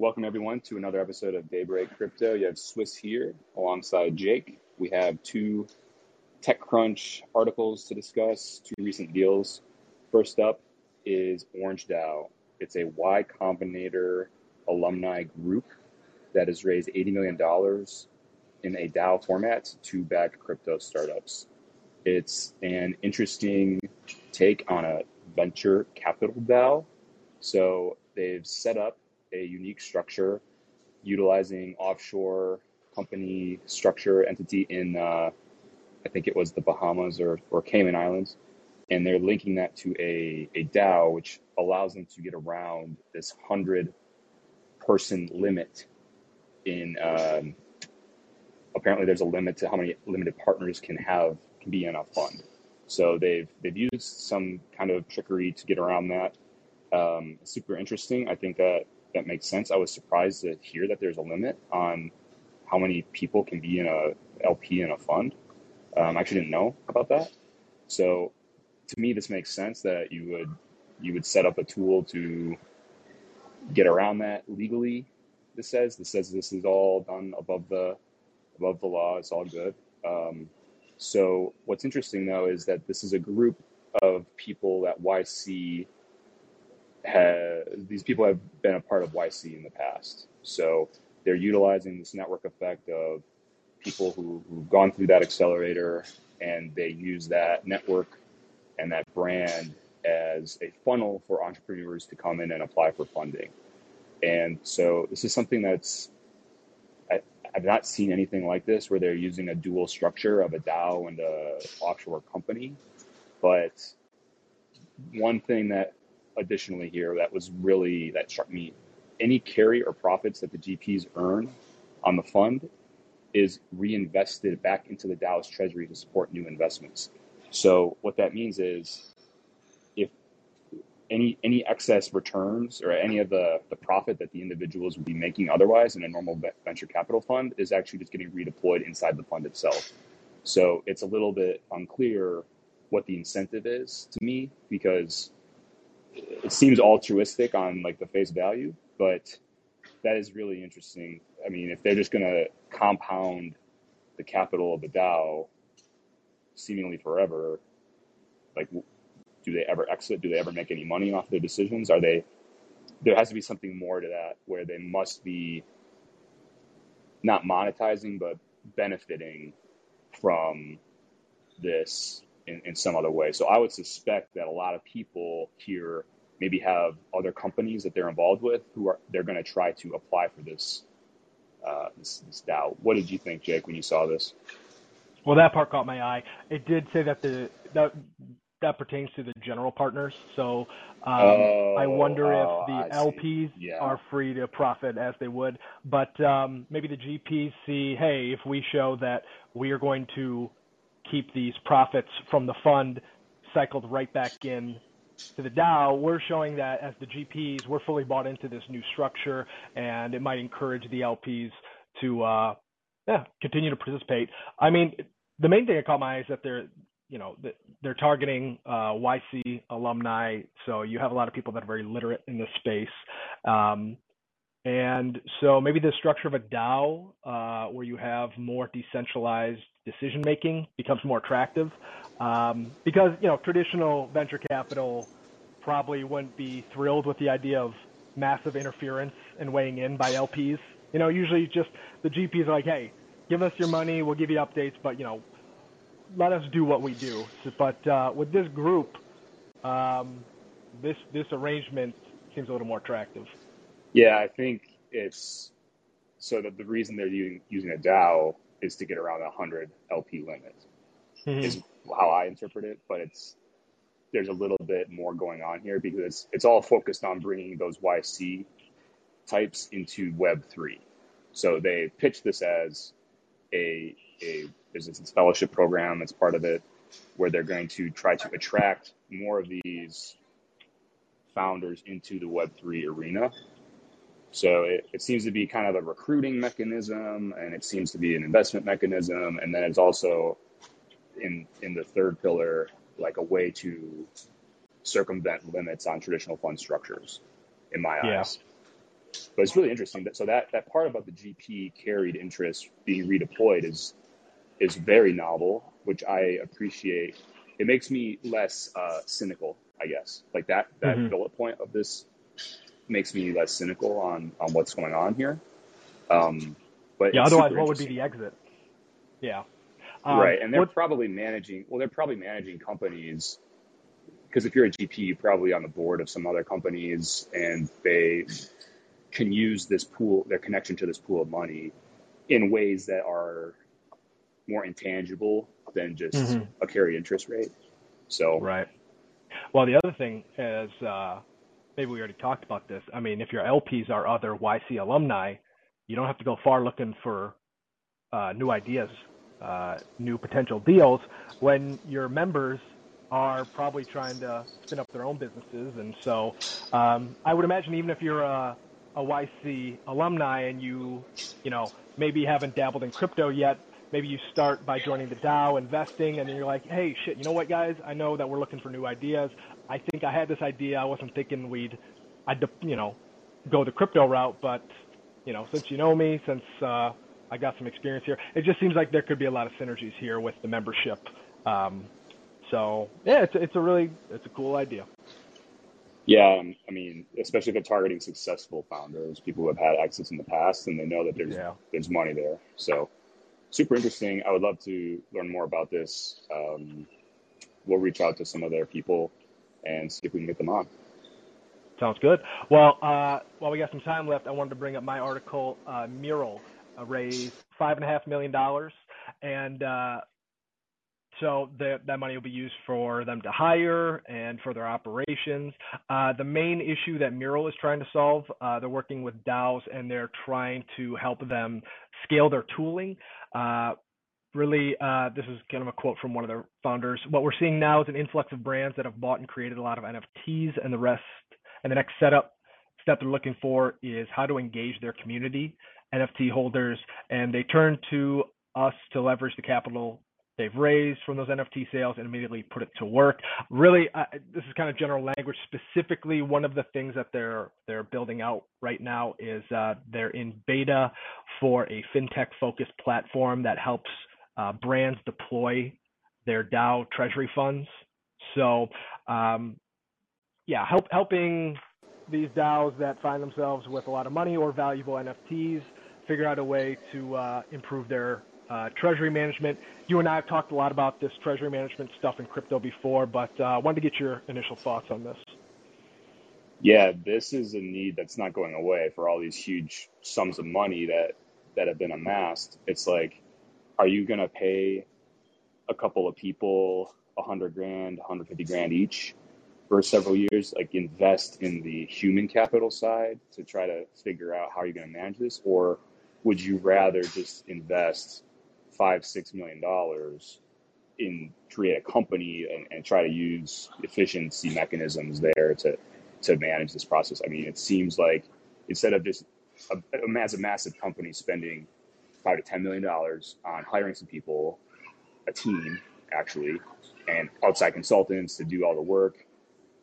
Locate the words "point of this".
311.36-312.04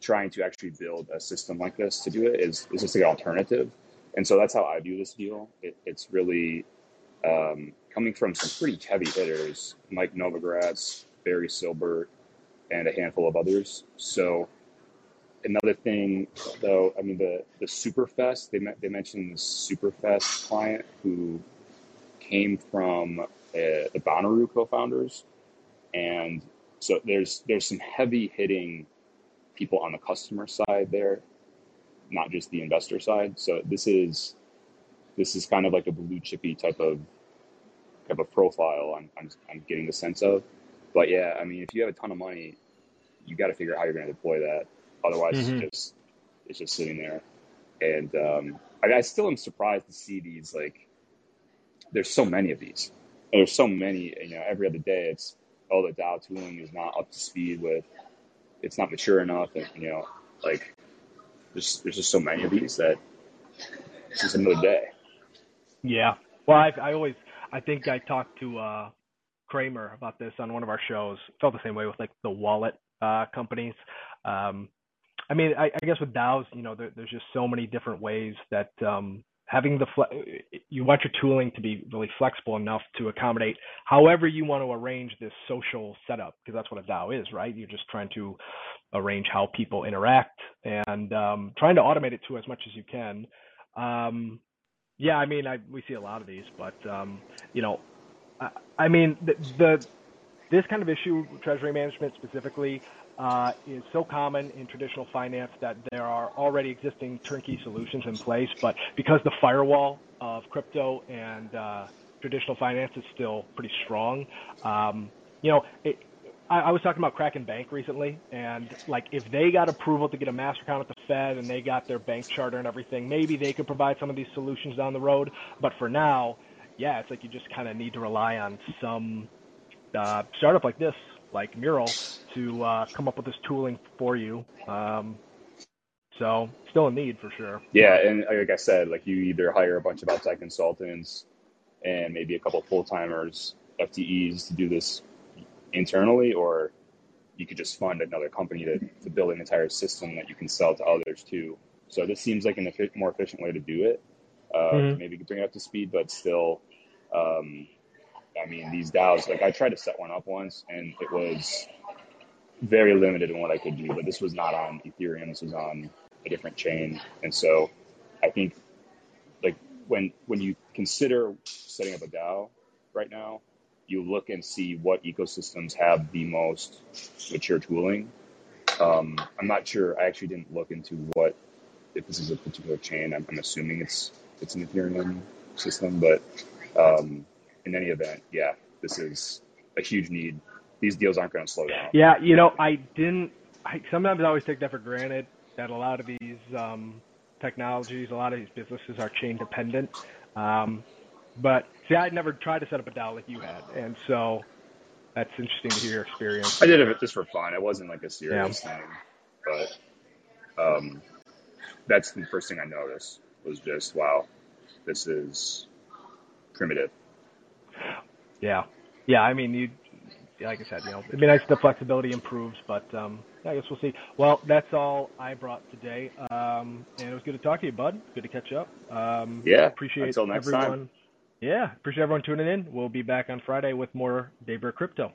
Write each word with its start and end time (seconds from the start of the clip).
trying 0.02 0.30
to 0.30 0.44
actually 0.44 0.72
build 0.80 1.08
a 1.14 1.20
system 1.20 1.58
like 1.58 1.78
this 1.78 2.00
to 2.02 2.10
do 2.10 2.28
it 2.28 2.40
is 2.40 2.68
is 2.74 2.82
just 2.82 2.96
an 2.96 3.04
alternative. 3.04 3.72
And 4.16 4.26
so 4.26 4.38
that's 4.38 4.54
how 4.54 4.66
I 4.66 4.80
view 4.80 4.98
this 4.98 5.14
deal. 5.14 5.48
It, 5.62 5.78
it's 5.86 6.08
really 6.12 6.66
um, 7.26 7.74
coming 7.94 8.14
from 8.14 8.34
some 8.34 8.50
pretty 8.58 8.84
heavy 8.88 9.10
hitters, 9.10 9.76
Mike 9.92 10.16
Novogratz, 10.16 11.06
Barry 11.24 11.48
Silbert, 11.48 12.06
and 12.72 12.88
a 12.88 12.92
handful 12.94 13.28
of 13.28 13.36
others. 13.36 13.84
So 13.98 14.50
another 15.44 15.74
thing, 15.74 16.28
though, 16.62 16.94
I 16.98 17.02
mean 17.02 17.18
the 17.18 17.44
the 17.60 17.66
Superfest. 17.66 18.52
They 18.52 18.60
they 18.82 18.90
mentioned 18.90 19.34
the 19.34 19.38
Superfest 19.38 20.48
client 20.48 20.86
who 21.04 21.40
came 22.30 22.58
from 22.58 23.20
uh, 23.20 23.26
the 23.54 24.02
Bonnaroo 24.06 24.52
co-founders, 24.54 25.24
and 25.94 26.42
so 26.80 27.00
there's 27.06 27.44
there's 27.48 27.66
some 27.66 27.80
heavy 27.80 28.32
hitting 28.36 28.86
people 29.56 29.80
on 29.80 29.92
the 29.92 29.98
customer 29.98 30.48
side 30.48 30.90
there, 30.92 31.22
not 32.12 32.30
just 32.30 32.50
the 32.52 32.62
investor 32.62 33.00
side. 33.00 33.40
So 33.40 33.62
this 33.66 33.88
is 33.88 34.36
this 35.18 35.36
is 35.36 35.46
kind 35.46 35.66
of 35.66 35.74
like 35.74 35.88
a 35.88 35.92
blue 35.92 36.20
chippy 36.20 36.56
type 36.56 36.80
of 36.80 37.00
type 38.08 38.20
of 38.20 38.32
profile 38.32 38.96
I'm, 38.98 39.10
I'm, 39.18 39.30
I'm 39.52 39.66
getting 39.68 39.86
the 39.86 39.94
sense 39.94 40.22
of. 40.22 40.44
But 40.94 41.10
yeah, 41.10 41.36
I 41.40 41.44
mean, 41.44 41.64
if 41.64 41.74
you 41.74 41.82
have 41.82 41.90
a 41.90 41.94
ton 41.94 42.12
of 42.12 42.18
money, 42.18 42.56
you 43.26 43.36
got 43.36 43.48
to 43.48 43.54
figure 43.54 43.74
out 43.74 43.80
how 43.80 43.84
you're 43.86 43.94
going 43.94 44.08
to 44.08 44.14
deploy 44.14 44.40
that. 44.40 44.66
Otherwise, 45.04 45.36
mm-hmm. 45.36 45.64
it's 45.64 45.72
just 45.72 45.94
it's 46.48 46.60
just 46.60 46.74
sitting 46.76 46.98
there. 46.98 47.22
And 47.82 48.16
um, 48.16 48.60
I, 48.84 48.94
I 48.94 49.02
still 49.02 49.28
am 49.28 49.38
surprised 49.38 49.86
to 49.88 49.94
see 49.94 50.20
these. 50.20 50.56
Like, 50.56 50.87
there's 51.92 52.10
so 52.10 52.26
many 52.26 52.52
of 52.52 52.60
these. 52.60 52.92
There's 53.32 53.52
so 53.52 53.68
many. 53.68 54.14
You 54.22 54.36
know, 54.36 54.44
every 54.48 54.68
other 54.68 54.78
day, 54.78 55.10
it's 55.12 55.36
oh, 55.72 55.86
the 55.86 55.94
DAO 55.94 56.26
tooling 56.26 56.60
is 56.60 56.72
not 56.74 56.98
up 56.98 57.12
to 57.12 57.20
speed 57.20 57.62
with. 57.62 57.86
It's 58.62 58.78
not 58.78 58.92
mature 58.92 59.22
enough, 59.22 59.50
and 59.56 59.68
you 59.76 59.90
know, 59.90 60.08
like 60.44 60.76
there's 61.54 61.82
there's 61.82 61.96
just 61.96 62.10
so 62.10 62.20
many 62.20 62.44
of 62.44 62.52
these 62.52 62.78
that 62.78 62.98
it's 64.10 64.22
just 64.22 64.36
another 64.36 64.62
day. 64.62 64.84
Yeah. 65.84 66.16
Well, 66.48 66.58
I 66.58 66.72
I 66.82 66.94
always 66.94 67.16
I 67.52 67.60
think 67.60 67.88
I 67.88 68.00
talked 68.00 68.40
to 68.40 68.58
uh, 68.58 68.90
Cramer 69.48 69.94
about 69.96 70.20
this 70.20 70.34
on 70.40 70.54
one 70.54 70.64
of 70.64 70.70
our 70.70 70.80
shows. 70.88 71.18
Felt 71.40 71.54
the 71.54 71.60
same 71.64 71.76
way 71.76 71.86
with 71.86 72.00
like 72.00 72.12
the 72.24 72.30
wallet 72.30 72.76
uh, 73.02 73.26
companies. 73.34 73.74
Um, 74.26 74.70
I 75.30 75.34
mean, 75.34 75.54
I, 75.58 75.66
I, 75.66 75.86
guess 75.86 76.00
with 76.00 76.14
DAOs, 76.14 76.46
you 76.54 76.62
know, 76.62 76.76
there, 76.76 76.92
there's 76.96 77.10
just 77.10 77.26
so 77.34 77.48
many 77.48 77.68
different 77.68 78.02
ways 78.02 78.34
that 78.50 78.72
um, 78.86 79.24
having 79.48 79.78
the 79.78 79.88
fle- 79.96 80.04
you 80.70 80.84
want 80.84 81.02
your 81.04 81.12
tooling 81.20 81.52
to 81.56 81.62
be 81.62 81.86
really 81.92 82.10
flexible 82.18 82.58
enough 82.58 82.82
to 82.98 83.08
accommodate 83.10 83.58
however 83.86 84.28
you 84.28 84.46
want 84.46 84.62
to 84.62 84.72
arrange 84.72 85.12
this 85.20 85.32
social 85.48 85.96
setup 86.06 86.36
because 86.44 86.58
that's 86.58 86.70
what 86.70 86.84
a 86.84 86.88
DAO 86.88 87.20
is, 87.20 87.26
right? 87.34 87.56
You're 87.56 87.68
just 87.68 87.88
trying 87.90 88.10
to 88.16 88.38
arrange 88.94 89.28
how 89.32 89.50
people 89.56 89.86
interact 89.86 90.40
and 90.64 91.12
um, 91.14 91.54
trying 91.58 91.76
to 91.76 91.82
automate 91.82 92.14
it 92.14 92.22
to 92.28 92.38
as 92.38 92.48
much 92.48 92.62
as 92.68 92.76
you 92.76 92.84
can. 92.90 93.26
Um, 93.76 94.40
yeah, 94.98 95.18
I 95.18 95.26
mean, 95.26 95.48
I, 95.48 95.58
we 95.72 95.84
see 95.88 95.94
a 95.94 96.02
lot 96.02 96.22
of 96.22 96.28
these, 96.28 96.46
but 96.58 96.76
um, 96.90 97.22
you 97.54 97.62
know, 97.62 97.80
I, 98.40 98.50
I 98.78 98.88
mean, 98.88 99.18
the, 99.22 99.34
the 99.58 99.86
this 100.50 100.64
kind 100.70 100.82
of 100.82 100.90
issue, 100.90 101.26
treasury 101.44 101.74
management 101.74 102.14
specifically, 102.16 102.82
is 103.66 103.84
so 103.92 104.04
common 104.10 104.52
in 104.52 104.68
traditional 104.68 105.08
finance 105.12 105.52
that 105.62 105.78
there 105.92 106.04
are 106.04 106.32
already 106.38 106.70
existing 106.70 107.20
turnkey 107.28 107.60
solutions 107.64 108.04
in 108.08 108.18
place. 108.20 108.50
But 108.62 108.76
because 108.96 109.20
the 109.24 109.32
firewall 109.42 110.04
of 110.22 110.44
crypto 110.50 111.02
and 111.08 111.54
uh, 111.56 111.88
traditional 112.22 112.56
finance 112.58 112.92
is 112.96 113.04
still 113.14 113.48
pretty 113.56 113.72
strong, 113.86 114.26
um, 114.64 115.12
you 115.42 115.52
know, 115.52 115.62
it, 115.84 115.98
I, 116.50 116.60
I 116.60 116.72
was 116.72 116.82
talking 116.82 117.02
about 117.02 117.16
Kraken 117.16 117.46
Bank 117.46 117.72
recently, 117.72 118.22
and 118.32 118.76
like 118.88 119.06
if 119.12 119.24
they 119.32 119.52
got 119.52 119.70
approval 119.70 120.10
to 120.10 120.18
get 120.18 120.28
a 120.28 120.34
master 120.34 120.64
account 120.64 120.82
at 120.82 120.88
the 120.88 121.02
Fed 121.08 121.38
and 121.38 121.50
they 121.50 121.62
got 121.62 121.88
their 121.88 122.00
bank 122.00 122.28
charter 122.36 122.58
and 122.58 122.68
everything, 122.68 123.08
maybe 123.10 123.38
they 123.38 123.54
could 123.54 123.68
provide 123.68 123.98
some 124.00 124.10
of 124.10 124.16
these 124.16 124.28
solutions 124.34 124.78
down 124.78 124.94
the 124.94 125.00
road. 125.00 125.30
But 125.62 125.74
for 125.80 125.90
now, 125.90 126.38
yeah, 126.78 127.00
it's 127.00 127.10
like 127.10 127.24
you 127.24 127.30
just 127.30 127.46
kind 127.56 127.68
of 127.68 127.76
need 127.76 127.94
to 127.94 128.00
rely 128.00 128.38
on 128.38 128.60
some 128.82 129.30
uh, 129.98 130.24
startup 130.38 130.64
like 130.64 130.78
this, 130.78 130.94
like 131.34 131.58
Mural, 131.58 131.90
to 132.34 132.64
uh, 132.64 132.86
come 132.94 133.08
up 133.08 133.18
with 133.18 133.26
this 133.26 133.36
tooling 133.48 133.80
for 133.98 134.16
you. 134.16 134.46
Um, 134.68 135.18
so 136.20 136.50
still 136.70 136.88
a 136.88 136.92
need 136.92 137.20
for 137.20 137.32
sure. 137.38 137.62
Yeah, 137.74 137.96
and 137.96 138.26
like 138.30 138.50
I 138.50 138.56
said, 138.56 138.88
like 138.88 139.06
you 139.06 139.18
either 139.18 139.52
hire 139.52 139.78
a 139.78 139.82
bunch 139.82 140.04
of 140.04 140.10
outside 140.10 140.40
consultants 140.40 141.26
and 141.84 142.14
maybe 142.14 142.36
a 142.36 142.40
couple 142.40 142.62
full 142.64 142.84
timers, 142.84 143.56
FTEs 143.80 144.48
to 144.48 144.54
do 144.54 144.68
this 144.68 145.02
internally, 145.74 146.34
or 146.34 146.72
you 147.36 147.46
could 147.46 147.58
just 147.58 147.78
fund 147.78 148.02
another 148.02 148.30
company 148.30 148.66
to, 148.66 148.80
to 149.04 149.10
build 149.10 149.32
an 149.32 149.40
entire 149.40 149.70
system 149.70 150.16
that 150.16 150.28
you 150.28 150.36
can 150.36 150.48
sell 150.48 150.76
to 150.76 150.84
others 150.84 151.24
too. 151.24 151.58
So 151.88 152.06
this 152.06 152.20
seems 152.20 152.46
like 152.46 152.58
a 152.58 152.90
more 152.96 153.12
efficient 153.12 153.42
way 153.42 153.52
to 153.52 153.60
do 153.60 153.86
it. 153.86 154.02
Uh, 154.54 154.74
mm-hmm. 154.74 155.00
Maybe 155.00 155.18
bring 155.18 155.40
it 155.40 155.44
up 155.44 155.54
to 155.54 155.60
speed, 155.60 155.92
but 155.92 156.10
still, 156.10 156.62
um, 157.16 157.68
I 158.42 158.48
mean, 158.48 158.72
these 158.72 158.92
DAOs, 158.92 159.28
like 159.28 159.42
I 159.42 159.52
tried 159.52 159.70
to 159.70 159.78
set 159.78 160.00
one 160.00 160.12
up 160.12 160.26
once 160.26 160.64
and 160.70 160.94
it 161.00 161.12
was 161.12 161.68
very 162.62 162.96
limited 162.96 163.30
in 163.30 163.40
what 163.40 163.52
I 163.52 163.58
could 163.58 163.78
do, 163.78 163.88
but 163.88 164.06
this 164.06 164.22
was 164.22 164.34
not 164.34 164.54
on 164.54 164.82
Ethereum. 164.86 165.28
This 165.28 165.42
was 165.42 165.54
on 165.54 165.90
a 166.26 166.30
different 166.30 166.56
chain. 166.56 167.00
And 167.24 167.34
so 167.34 167.70
I 168.24 168.30
think 168.30 168.56
like 169.44 169.56
when, 169.88 170.14
when 170.26 170.42
you 170.42 170.56
consider 170.74 171.34
setting 171.46 171.94
up 171.94 172.02
a 172.02 172.08
DAO 172.08 172.50
right 172.94 173.10
now, 173.10 173.42
you 173.88 174.04
look 174.04 174.30
and 174.30 174.44
see 174.44 174.76
what 174.76 175.04
ecosystems 175.04 175.74
have 175.76 176.12
the 176.12 176.26
most 176.26 176.82
mature 177.32 177.60
tooling. 177.60 178.12
Um, 178.80 179.18
I'm 179.40 179.48
not 179.48 179.68
sure. 179.68 180.00
I 180.00 180.06
actually 180.06 180.28
didn't 180.28 180.54
look 180.54 180.72
into 180.72 180.96
what 181.14 181.36
if 181.96 182.06
this 182.06 182.20
is 182.20 182.30
a 182.30 182.36
particular 182.36 182.78
chain. 182.78 183.14
I'm, 183.14 183.26
I'm 183.30 183.40
assuming 183.40 183.82
it's 183.82 184.12
it's 184.42 184.56
an 184.56 184.68
Ethereum 184.68 185.22
system, 185.56 186.00
but 186.00 186.22
um, 186.76 187.26
in 187.68 187.76
any 187.76 187.88
event, 187.88 188.24
yeah, 188.32 188.54
this 188.82 188.98
is 188.98 189.42
a 189.78 189.82
huge 189.82 190.10
need. 190.10 190.40
These 190.80 190.96
deals 190.96 191.18
aren't 191.18 191.34
going 191.34 191.46
to 191.46 191.52
slow 191.52 191.68
down. 191.68 191.90
Yeah, 191.94 192.16
you 192.22 192.36
know, 192.36 192.54
I 192.58 192.76
didn't. 192.96 193.32
I 193.66 193.82
sometimes 193.92 194.22
I 194.22 194.26
always 194.26 194.44
take 194.44 194.60
that 194.62 194.72
for 194.72 194.78
granted 194.78 195.28
that 195.58 195.70
a 195.70 195.76
lot 195.76 196.00
of 196.00 196.06
these 196.06 196.38
um, 196.56 197.02
technologies, 197.42 198.10
a 198.12 198.16
lot 198.16 198.34
of 198.34 198.40
these 198.40 198.50
businesses 198.56 199.00
are 199.00 199.10
chain 199.10 199.38
dependent. 199.38 199.90
Um, 200.36 200.84
but 201.40 201.68
see, 201.90 201.96
I'd 201.96 202.14
never 202.14 202.32
tried 202.32 202.60
to 202.60 202.70
set 202.70 202.80
up 202.80 202.88
a 202.88 202.92
DAO 202.92 203.16
like 203.16 203.28
you 203.28 203.40
had, 203.40 203.64
and 203.76 203.96
so 204.08 204.42
that's 205.14 205.32
interesting 205.38 205.72
to 205.72 205.80
hear 205.80 205.92
your 205.94 206.02
experience. 206.04 206.62
I 206.62 206.68
did 206.68 206.80
it 206.80 207.00
just 207.00 207.14
for 207.14 207.26
fun. 207.26 207.54
It 207.54 207.62
wasn't 207.62 207.90
like 207.90 208.04
a 208.04 208.10
serious 208.10 208.64
yeah. 208.64 208.78
thing, 208.78 209.68
but 210.58 210.64
um, 210.64 211.02
that's 211.88 212.12
the 212.12 212.26
first 212.26 212.50
thing 212.50 212.60
I 212.60 212.66
noticed 212.66 213.20
was 213.46 213.60
just 213.60 213.96
wow, 213.96 214.28
this 214.86 215.08
is 215.08 215.68
primitive. 216.54 216.92
Yeah, 218.42 218.64
yeah. 219.08 219.22
I 219.22 219.34
mean, 219.34 219.54
you, 219.54 219.70
like 220.46 220.60
I 220.62 220.70
said, 220.70 220.86
you 220.86 220.92
know, 220.92 221.04
it'd 221.08 221.20
be 221.20 221.28
nice 221.28 221.40
if 221.42 221.50
the 221.50 221.58
flexibility 221.58 222.12
improves, 222.12 222.58
but 222.68 222.92
um, 222.94 223.24
yeah, 223.44 223.52
I 223.52 223.56
guess 223.56 223.64
we'll 223.70 223.80
see. 223.80 223.94
Well, 224.18 224.42
that's 224.48 224.68
all 224.74 225.12
I 225.20 225.34
brought 225.34 225.64
today, 225.72 226.12
um, 226.32 226.86
and 226.98 227.10
it 227.10 227.14
was 227.14 227.24
good 227.24 227.34
to 227.34 227.40
talk 227.40 227.62
to 227.62 227.66
you, 227.68 227.72
bud. 227.72 228.02
Good 228.14 228.24
to 228.24 228.30
catch 228.30 228.52
up. 228.52 228.74
Um, 228.90 229.44
yeah. 229.46 229.68
Appreciate 229.68 230.10
Until 230.10 230.28
next 230.28 230.46
everyone. 230.46 230.70
Time. 230.70 230.90
Yeah, 231.42 231.72
appreciate 231.76 232.04
everyone 232.04 232.24
tuning 232.26 232.48
in. 232.48 232.68
We'll 232.72 232.90
be 232.90 233.04
back 233.04 233.28
on 233.30 233.42
Friday 233.46 233.74
with 233.74 233.94
more 233.94 234.32
Daybreak 234.46 234.76
Crypto. 234.76 235.14